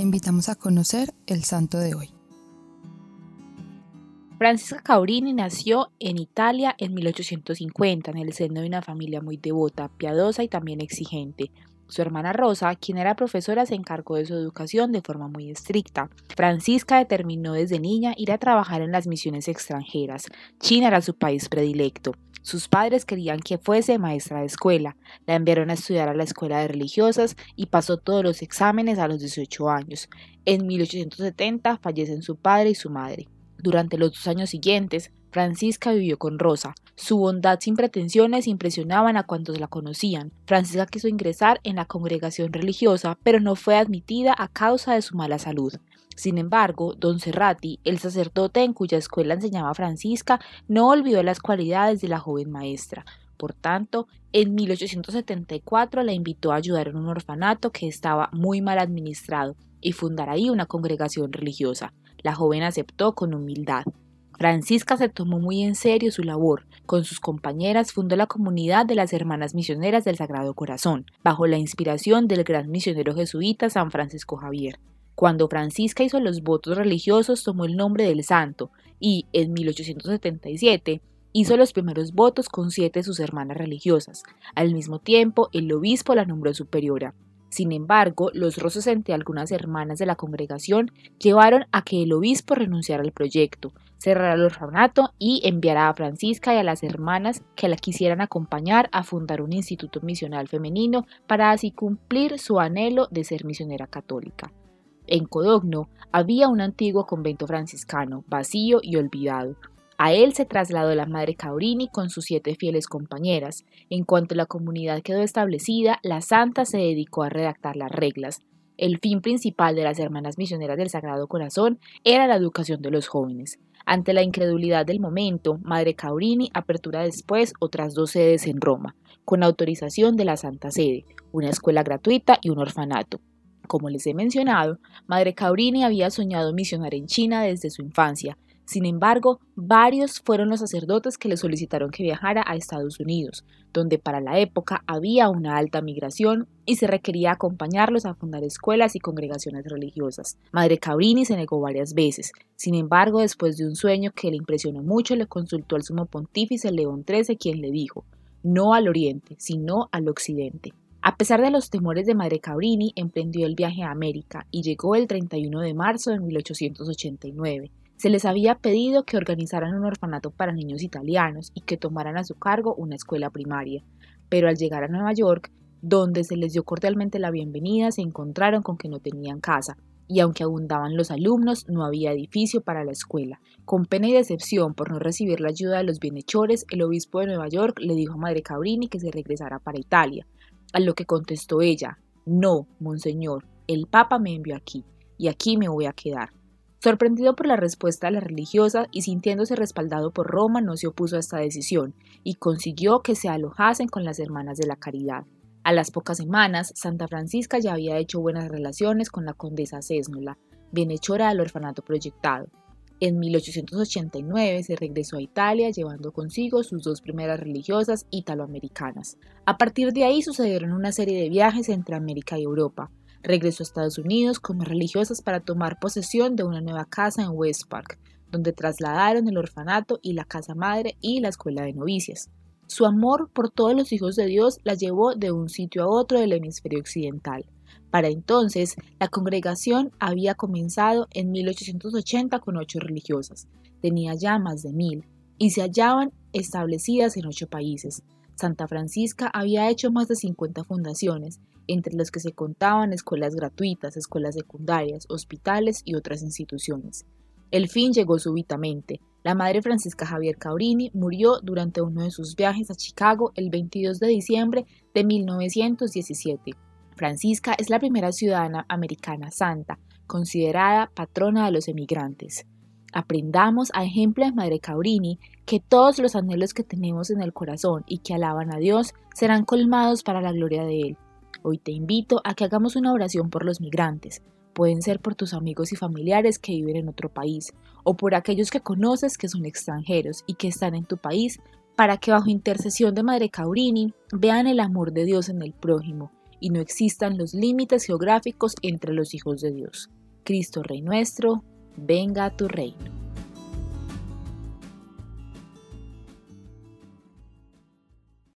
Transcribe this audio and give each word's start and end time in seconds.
te 0.00 0.04
invitamos 0.04 0.48
a 0.48 0.54
conocer 0.54 1.12
el 1.26 1.44
santo 1.44 1.76
de 1.76 1.94
hoy. 1.94 2.08
Francisca 4.38 4.82
Caurini 4.82 5.34
nació 5.34 5.92
en 5.98 6.16
Italia 6.16 6.74
en 6.78 6.94
1850 6.94 8.10
en 8.10 8.16
el 8.16 8.32
seno 8.32 8.62
de 8.62 8.66
una 8.66 8.80
familia 8.80 9.20
muy 9.20 9.36
devota, 9.36 9.90
piadosa 9.90 10.42
y 10.42 10.48
también 10.48 10.80
exigente. 10.80 11.50
Su 11.90 12.02
hermana 12.02 12.32
Rosa, 12.32 12.74
quien 12.76 12.98
era 12.98 13.16
profesora, 13.16 13.66
se 13.66 13.74
encargó 13.74 14.14
de 14.14 14.24
su 14.24 14.34
educación 14.34 14.92
de 14.92 15.02
forma 15.02 15.26
muy 15.26 15.50
estricta. 15.50 16.08
Francisca 16.36 16.98
determinó 16.98 17.52
desde 17.52 17.80
niña 17.80 18.14
ir 18.16 18.30
a 18.30 18.38
trabajar 18.38 18.80
en 18.80 18.92
las 18.92 19.08
misiones 19.08 19.48
extranjeras. 19.48 20.26
China 20.60 20.86
era 20.86 21.02
su 21.02 21.14
país 21.14 21.48
predilecto. 21.48 22.14
Sus 22.42 22.68
padres 22.68 23.04
querían 23.04 23.40
que 23.40 23.58
fuese 23.58 23.98
maestra 23.98 24.40
de 24.40 24.46
escuela. 24.46 24.96
La 25.26 25.34
enviaron 25.34 25.68
a 25.68 25.74
estudiar 25.74 26.08
a 26.08 26.14
la 26.14 26.22
escuela 26.22 26.60
de 26.60 26.68
religiosas 26.68 27.36
y 27.56 27.66
pasó 27.66 27.98
todos 27.98 28.22
los 28.22 28.40
exámenes 28.40 28.98
a 29.00 29.08
los 29.08 29.18
18 29.18 29.68
años. 29.68 30.08
En 30.44 30.66
1870 30.68 31.78
fallecen 31.78 32.22
su 32.22 32.36
padre 32.36 32.70
y 32.70 32.74
su 32.76 32.88
madre. 32.88 33.28
Durante 33.58 33.98
los 33.98 34.12
dos 34.12 34.26
años 34.28 34.50
siguientes, 34.50 35.10
Francisca 35.30 35.92
vivió 35.92 36.18
con 36.18 36.38
Rosa. 36.38 36.74
Su 36.96 37.18
bondad 37.18 37.60
sin 37.60 37.76
pretensiones 37.76 38.46
impresionaban 38.46 39.16
a 39.16 39.22
cuantos 39.22 39.60
la 39.60 39.68
conocían. 39.68 40.32
Francisca 40.46 40.86
quiso 40.86 41.08
ingresar 41.08 41.60
en 41.62 41.76
la 41.76 41.84
congregación 41.84 42.52
religiosa, 42.52 43.18
pero 43.22 43.40
no 43.40 43.56
fue 43.56 43.76
admitida 43.76 44.34
a 44.36 44.48
causa 44.48 44.94
de 44.94 45.02
su 45.02 45.16
mala 45.16 45.38
salud. 45.38 45.74
Sin 46.16 46.36
embargo, 46.36 46.94
don 46.94 47.18
Serrati, 47.18 47.80
el 47.84 47.98
sacerdote 47.98 48.62
en 48.62 48.74
cuya 48.74 48.98
escuela 48.98 49.34
enseñaba 49.34 49.72
Francisca, 49.74 50.40
no 50.68 50.88
olvidó 50.88 51.22
las 51.22 51.40
cualidades 51.40 52.00
de 52.00 52.08
la 52.08 52.18
joven 52.18 52.50
maestra. 52.50 53.06
Por 53.38 53.54
tanto, 53.54 54.06
en 54.32 54.54
1874 54.54 56.02
la 56.02 56.12
invitó 56.12 56.52
a 56.52 56.56
ayudar 56.56 56.88
en 56.88 56.96
un 56.96 57.08
orfanato 57.08 57.70
que 57.70 57.88
estaba 57.88 58.28
muy 58.32 58.60
mal 58.60 58.78
administrado 58.78 59.56
y 59.80 59.92
fundar 59.92 60.28
ahí 60.28 60.50
una 60.50 60.66
congregación 60.66 61.32
religiosa. 61.32 61.94
La 62.18 62.34
joven 62.34 62.64
aceptó 62.64 63.14
con 63.14 63.32
humildad. 63.32 63.84
Francisca 64.40 64.96
se 64.96 65.10
tomó 65.10 65.38
muy 65.38 65.62
en 65.62 65.74
serio 65.74 66.10
su 66.10 66.22
labor. 66.22 66.64
Con 66.86 67.04
sus 67.04 67.20
compañeras 67.20 67.92
fundó 67.92 68.16
la 68.16 68.26
comunidad 68.26 68.86
de 68.86 68.94
las 68.94 69.12
Hermanas 69.12 69.54
Misioneras 69.54 70.04
del 70.04 70.16
Sagrado 70.16 70.54
Corazón, 70.54 71.04
bajo 71.22 71.46
la 71.46 71.58
inspiración 71.58 72.26
del 72.26 72.42
gran 72.42 72.70
misionero 72.70 73.14
jesuita 73.14 73.68
San 73.68 73.90
Francisco 73.90 74.38
Javier. 74.38 74.80
Cuando 75.14 75.46
Francisca 75.46 76.04
hizo 76.04 76.20
los 76.20 76.42
votos 76.42 76.78
religiosos 76.78 77.44
tomó 77.44 77.66
el 77.66 77.76
nombre 77.76 78.04
del 78.04 78.24
santo 78.24 78.70
y, 78.98 79.26
en 79.34 79.52
1877, 79.52 81.02
hizo 81.34 81.58
los 81.58 81.74
primeros 81.74 82.14
votos 82.14 82.48
con 82.48 82.70
siete 82.70 83.00
de 83.00 83.04
sus 83.04 83.20
hermanas 83.20 83.58
religiosas. 83.58 84.22
Al 84.54 84.72
mismo 84.72 85.00
tiempo, 85.00 85.50
el 85.52 85.70
obispo 85.70 86.14
la 86.14 86.24
nombró 86.24 86.54
superiora. 86.54 87.14
Sin 87.50 87.72
embargo, 87.72 88.30
los 88.32 88.56
roces 88.56 88.86
entre 88.86 89.12
algunas 89.12 89.52
hermanas 89.52 89.98
de 89.98 90.06
la 90.06 90.16
congregación 90.16 90.92
llevaron 91.18 91.66
a 91.72 91.82
que 91.82 92.02
el 92.04 92.14
obispo 92.14 92.54
renunciara 92.54 93.02
al 93.02 93.12
proyecto, 93.12 93.74
cerrara 94.00 94.34
el 94.34 94.42
orfanato 94.42 95.12
y 95.18 95.42
enviara 95.44 95.88
a 95.88 95.94
Francisca 95.94 96.54
y 96.54 96.58
a 96.58 96.64
las 96.64 96.82
hermanas 96.82 97.42
que 97.54 97.68
la 97.68 97.76
quisieran 97.76 98.20
acompañar 98.20 98.88
a 98.92 99.04
fundar 99.04 99.42
un 99.42 99.52
instituto 99.52 100.00
misional 100.00 100.48
femenino 100.48 101.06
para 101.26 101.50
así 101.50 101.70
cumplir 101.70 102.38
su 102.38 102.58
anhelo 102.58 103.06
de 103.10 103.24
ser 103.24 103.44
misionera 103.44 103.86
católica. 103.86 104.52
En 105.06 105.26
Codogno 105.26 105.88
había 106.12 106.48
un 106.48 106.60
antiguo 106.60 107.06
convento 107.06 107.46
franciscano, 107.46 108.24
vacío 108.28 108.80
y 108.82 108.96
olvidado, 108.96 109.56
a 110.02 110.14
él 110.14 110.32
se 110.32 110.46
trasladó 110.46 110.94
la 110.94 111.04
madre 111.04 111.34
Caurini 111.34 111.86
con 111.88 112.08
sus 112.08 112.24
siete 112.24 112.54
fieles 112.54 112.86
compañeras. 112.86 113.66
En 113.90 114.04
cuanto 114.04 114.34
la 114.34 114.46
comunidad 114.46 115.02
quedó 115.02 115.20
establecida, 115.20 115.98
la 116.02 116.22
santa 116.22 116.64
se 116.64 116.78
dedicó 116.78 117.22
a 117.22 117.28
redactar 117.28 117.76
las 117.76 117.92
reglas. 117.92 118.40
El 118.80 118.98
fin 118.98 119.20
principal 119.20 119.76
de 119.76 119.84
las 119.84 119.98
hermanas 119.98 120.38
misioneras 120.38 120.78
del 120.78 120.88
Sagrado 120.88 121.28
Corazón 121.28 121.78
era 122.02 122.26
la 122.26 122.36
educación 122.36 122.80
de 122.80 122.90
los 122.90 123.08
jóvenes. 123.08 123.58
Ante 123.84 124.14
la 124.14 124.22
incredulidad 124.22 124.86
del 124.86 125.00
momento, 125.00 125.58
Madre 125.62 125.94
Caurini 125.94 126.50
apertura 126.54 127.02
después 127.02 127.52
otras 127.60 127.92
dos 127.92 128.12
sedes 128.12 128.46
en 128.46 128.58
Roma, 128.58 128.96
con 129.26 129.42
autorización 129.42 130.16
de 130.16 130.24
la 130.24 130.38
Santa 130.38 130.70
Sede, 130.70 131.04
una 131.30 131.50
escuela 131.50 131.82
gratuita 131.82 132.38
y 132.40 132.48
un 132.48 132.58
orfanato. 132.58 133.20
Como 133.68 133.90
les 133.90 134.06
he 134.06 134.14
mencionado, 134.14 134.78
Madre 135.06 135.34
Caurini 135.34 135.84
había 135.84 136.08
soñado 136.08 136.54
misionar 136.54 136.94
en 136.94 137.04
China 137.04 137.42
desde 137.42 137.68
su 137.68 137.82
infancia, 137.82 138.38
sin 138.70 138.86
embargo, 138.86 139.40
varios 139.56 140.20
fueron 140.20 140.48
los 140.48 140.60
sacerdotes 140.60 141.18
que 141.18 141.28
le 141.28 141.36
solicitaron 141.36 141.90
que 141.90 142.04
viajara 142.04 142.44
a 142.46 142.54
Estados 142.54 143.00
Unidos, 143.00 143.44
donde 143.72 143.98
para 143.98 144.20
la 144.20 144.38
época 144.38 144.84
había 144.86 145.28
una 145.28 145.56
alta 145.56 145.82
migración 145.82 146.46
y 146.66 146.76
se 146.76 146.86
requería 146.86 147.32
acompañarlos 147.32 148.06
a 148.06 148.14
fundar 148.14 148.44
escuelas 148.44 148.94
y 148.94 149.00
congregaciones 149.00 149.64
religiosas. 149.64 150.38
Madre 150.52 150.78
Cabrini 150.78 151.24
se 151.24 151.34
negó 151.34 151.58
varias 151.58 151.94
veces. 151.94 152.30
Sin 152.54 152.76
embargo, 152.76 153.18
después 153.18 153.56
de 153.56 153.66
un 153.66 153.74
sueño 153.74 154.12
que 154.14 154.30
le 154.30 154.36
impresionó 154.36 154.84
mucho, 154.84 155.16
le 155.16 155.26
consultó 155.26 155.74
al 155.74 155.82
sumo 155.82 156.06
pontífice 156.06 156.70
León 156.70 157.04
XIII, 157.04 157.36
quien 157.36 157.60
le 157.60 157.72
dijo, 157.72 158.04
no 158.44 158.72
al 158.72 158.86
oriente, 158.86 159.34
sino 159.40 159.88
al 159.90 160.08
occidente. 160.08 160.74
A 161.02 161.16
pesar 161.16 161.42
de 161.42 161.50
los 161.50 161.70
temores 161.70 162.06
de 162.06 162.14
Madre 162.14 162.38
Cabrini, 162.38 162.92
emprendió 162.94 163.48
el 163.48 163.56
viaje 163.56 163.82
a 163.82 163.90
América 163.90 164.46
y 164.52 164.62
llegó 164.62 164.94
el 164.94 165.08
31 165.08 165.60
de 165.60 165.74
marzo 165.74 166.12
de 166.12 166.20
1889. 166.20 167.72
Se 168.00 168.08
les 168.08 168.24
había 168.24 168.54
pedido 168.54 169.04
que 169.04 169.18
organizaran 169.18 169.74
un 169.74 169.84
orfanato 169.84 170.30
para 170.30 170.54
niños 170.54 170.82
italianos 170.82 171.52
y 171.52 171.60
que 171.60 171.76
tomaran 171.76 172.16
a 172.16 172.24
su 172.24 172.34
cargo 172.34 172.74
una 172.74 172.94
escuela 172.94 173.28
primaria, 173.28 173.84
pero 174.30 174.48
al 174.48 174.56
llegar 174.56 174.84
a 174.84 174.88
Nueva 174.88 175.12
York, 175.12 175.52
donde 175.82 176.24
se 176.24 176.38
les 176.38 176.54
dio 176.54 176.64
cordialmente 176.64 177.18
la 177.18 177.30
bienvenida, 177.30 177.92
se 177.92 178.00
encontraron 178.00 178.62
con 178.62 178.78
que 178.78 178.88
no 178.88 179.00
tenían 179.00 179.40
casa, 179.40 179.76
y 180.08 180.20
aunque 180.20 180.44
abundaban 180.44 180.96
los 180.96 181.10
alumnos, 181.10 181.68
no 181.68 181.84
había 181.84 182.12
edificio 182.12 182.62
para 182.62 182.86
la 182.86 182.92
escuela. 182.92 183.38
Con 183.66 183.84
pena 183.84 184.08
y 184.08 184.14
decepción 184.14 184.72
por 184.72 184.90
no 184.90 184.98
recibir 184.98 185.42
la 185.42 185.50
ayuda 185.50 185.76
de 185.76 185.84
los 185.84 185.98
bienhechores, 185.98 186.64
el 186.70 186.80
obispo 186.80 187.20
de 187.20 187.26
Nueva 187.26 187.50
York 187.50 187.80
le 187.80 187.94
dijo 187.94 188.14
a 188.14 188.16
Madre 188.16 188.40
Cabrini 188.40 188.88
que 188.88 188.98
se 188.98 189.10
regresara 189.10 189.58
para 189.58 189.78
Italia, 189.78 190.26
a 190.72 190.80
lo 190.80 190.94
que 190.94 191.04
contestó 191.04 191.60
ella, 191.60 191.98
no, 192.24 192.66
monseñor, 192.78 193.44
el 193.66 193.88
Papa 193.88 194.18
me 194.18 194.34
envió 194.34 194.56
aquí, 194.56 194.86
y 195.18 195.28
aquí 195.28 195.58
me 195.58 195.68
voy 195.68 195.84
a 195.84 195.92
quedar. 195.92 196.39
Sorprendido 196.82 197.36
por 197.36 197.46
la 197.46 197.56
respuesta 197.56 198.06
de 198.06 198.14
la 198.14 198.20
religiosa 198.20 198.86
y 198.90 199.02
sintiéndose 199.02 199.54
respaldado 199.54 200.12
por 200.12 200.28
Roma, 200.28 200.62
no 200.62 200.78
se 200.78 200.86
opuso 200.86 201.16
a 201.16 201.18
esta 201.18 201.36
decisión 201.36 201.94
y 202.24 202.36
consiguió 202.36 203.00
que 203.02 203.14
se 203.14 203.28
alojasen 203.28 203.86
con 203.86 204.02
las 204.02 204.18
hermanas 204.18 204.56
de 204.56 204.66
la 204.66 204.76
caridad. 204.76 205.26
A 205.62 205.74
las 205.74 205.90
pocas 205.90 206.16
semanas, 206.16 206.72
Santa 206.74 207.06
Francisca 207.06 207.58
ya 207.58 207.74
había 207.74 207.98
hecho 207.98 208.22
buenas 208.22 208.48
relaciones 208.48 209.10
con 209.10 209.26
la 209.26 209.34
condesa 209.34 209.82
Césnola, 209.82 210.38
bienhechora 210.72 211.28
del 211.28 211.42
orfanato 211.42 211.82
proyectado. 211.82 212.46
En 212.98 213.18
1889 213.18 214.62
se 214.62 214.76
regresó 214.76 215.18
a 215.18 215.22
Italia 215.22 215.68
llevando 215.68 216.12
consigo 216.12 216.62
sus 216.62 216.82
dos 216.82 217.02
primeras 217.02 217.38
religiosas 217.40 218.06
italoamericanas. 218.10 219.18
A 219.44 219.58
partir 219.58 219.92
de 219.92 220.04
ahí 220.04 220.22
sucedieron 220.22 220.72
una 220.72 220.92
serie 220.92 221.20
de 221.20 221.28
viajes 221.28 221.68
entre 221.68 221.96
América 221.96 222.38
y 222.38 222.44
Europa, 222.44 222.90
Regresó 223.22 223.62
a 223.62 223.64
Estados 223.64 223.98
Unidos 223.98 224.40
como 224.40 224.64
religiosas 224.64 225.22
para 225.22 225.40
tomar 225.40 225.78
posesión 225.78 226.36
de 226.36 226.44
una 226.44 226.60
nueva 226.60 226.86
casa 226.86 227.22
en 227.22 227.30
West 227.32 227.68
Park, 227.68 227.98
donde 228.30 228.52
trasladaron 228.52 229.28
el 229.28 229.36
orfanato 229.36 229.98
y 230.02 230.14
la 230.14 230.24
casa 230.24 230.54
madre 230.54 230.96
y 231.00 231.20
la 231.20 231.28
escuela 231.28 231.62
de 231.62 231.72
novicias. 231.72 232.30
Su 232.66 232.86
amor 232.86 233.28
por 233.32 233.50
todos 233.50 233.74
los 233.74 233.92
hijos 233.92 234.14
de 234.16 234.26
Dios 234.26 234.58
la 234.62 234.74
llevó 234.74 235.14
de 235.14 235.32
un 235.32 235.48
sitio 235.48 235.82
a 235.82 235.88
otro 235.88 236.20
del 236.20 236.32
hemisferio 236.32 236.78
occidental. 236.78 237.44
Para 237.90 238.08
entonces, 238.08 238.76
la 239.00 239.08
congregación 239.08 239.90
había 239.98 240.34
comenzado 240.34 241.08
en 241.10 241.32
1880 241.32 242.38
con 242.38 242.56
ocho 242.56 242.78
religiosas, 242.78 243.48
tenía 243.82 244.14
ya 244.14 244.38
más 244.38 244.62
de 244.62 244.72
mil, 244.72 245.04
y 245.36 245.50
se 245.50 245.62
hallaban 245.62 246.12
establecidas 246.32 247.16
en 247.16 247.26
ocho 247.26 247.48
países. 247.48 248.04
Santa 248.40 248.66
Francisca 248.66 249.30
había 249.34 249.68
hecho 249.68 249.92
más 249.92 250.08
de 250.08 250.16
50 250.16 250.64
fundaciones 250.64 251.40
entre 251.66 251.94
las 251.94 252.10
que 252.10 252.20
se 252.20 252.32
contaban 252.32 252.94
escuelas 252.94 253.34
gratuitas, 253.34 253.98
escuelas 253.98 254.34
secundarias, 254.34 255.04
hospitales 255.10 255.82
y 255.84 255.94
otras 255.94 256.22
instituciones. 256.22 257.04
El 257.50 257.68
fin 257.68 257.92
llegó 257.92 258.18
súbitamente. 258.18 259.00
La 259.22 259.34
madre 259.34 259.60
Francisca 259.60 260.06
Javier 260.06 260.38
Caurini 260.38 260.90
murió 260.94 261.40
durante 261.42 261.82
uno 261.82 262.02
de 262.02 262.10
sus 262.10 262.34
viajes 262.34 262.70
a 262.70 262.74
Chicago 262.74 263.32
el 263.34 263.50
22 263.50 264.00
de 264.00 264.08
diciembre 264.08 264.66
de 264.94 265.04
1917. 265.04 266.52
Francisca 266.96 267.54
es 267.58 267.68
la 267.68 267.78
primera 267.78 268.10
ciudadana 268.10 268.64
americana 268.68 269.30
santa, 269.30 269.78
considerada 270.06 270.90
patrona 270.94 271.44
de 271.44 271.52
los 271.52 271.68
emigrantes. 271.68 272.46
Aprendamos 272.92 273.70
a 273.74 273.84
ejemplo 273.84 274.24
de 274.24 274.32
Madre 274.32 274.58
Caurini 274.58 275.18
que 275.46 275.60
todos 275.60 275.98
los 275.98 276.16
anhelos 276.16 276.54
que 276.54 276.64
tenemos 276.64 277.10
en 277.10 277.20
el 277.20 277.32
corazón 277.32 277.84
y 277.86 277.98
que 277.98 278.14
alaban 278.14 278.52
a 278.52 278.58
Dios 278.58 278.94
serán 279.14 279.44
colmados 279.44 280.02
para 280.02 280.20
la 280.20 280.32
gloria 280.32 280.64
de 280.64 280.80
Él. 280.80 280.96
Hoy 281.42 281.58
te 281.58 281.72
invito 281.72 282.20
a 282.24 282.34
que 282.34 282.44
hagamos 282.44 282.76
una 282.76 282.92
oración 282.92 283.30
por 283.30 283.44
los 283.44 283.60
migrantes. 283.60 284.22
Pueden 284.52 284.82
ser 284.82 285.00
por 285.00 285.14
tus 285.14 285.32
amigos 285.32 285.72
y 285.72 285.76
familiares 285.76 286.38
que 286.38 286.52
viven 286.52 286.76
en 286.76 286.88
otro 286.88 287.08
país 287.08 287.54
o 287.84 287.96
por 287.96 288.14
aquellos 288.14 288.50
que 288.50 288.60
conoces 288.60 289.16
que 289.16 289.28
son 289.28 289.46
extranjeros 289.46 290.24
y 290.26 290.34
que 290.34 290.48
están 290.48 290.74
en 290.74 290.84
tu 290.84 290.96
país, 290.96 291.40
para 291.76 291.96
que 291.96 292.10
bajo 292.10 292.28
intercesión 292.28 292.94
de 292.94 293.02
Madre 293.02 293.30
Caurini 293.30 293.94
vean 294.12 294.46
el 294.46 294.60
amor 294.60 294.92
de 294.92 295.04
Dios 295.04 295.28
en 295.28 295.40
el 295.42 295.52
prójimo 295.52 296.10
y 296.40 296.50
no 296.50 296.60
existan 296.60 297.16
los 297.16 297.32
límites 297.32 297.84
geográficos 297.84 298.54
entre 298.62 298.92
los 298.92 299.14
hijos 299.14 299.40
de 299.40 299.52
Dios. 299.52 299.88
Cristo 300.24 300.62
Rey 300.62 300.82
nuestro, 300.82 301.44
venga 301.76 302.24
a 302.24 302.30
tu 302.30 302.48
reino. 302.48 302.99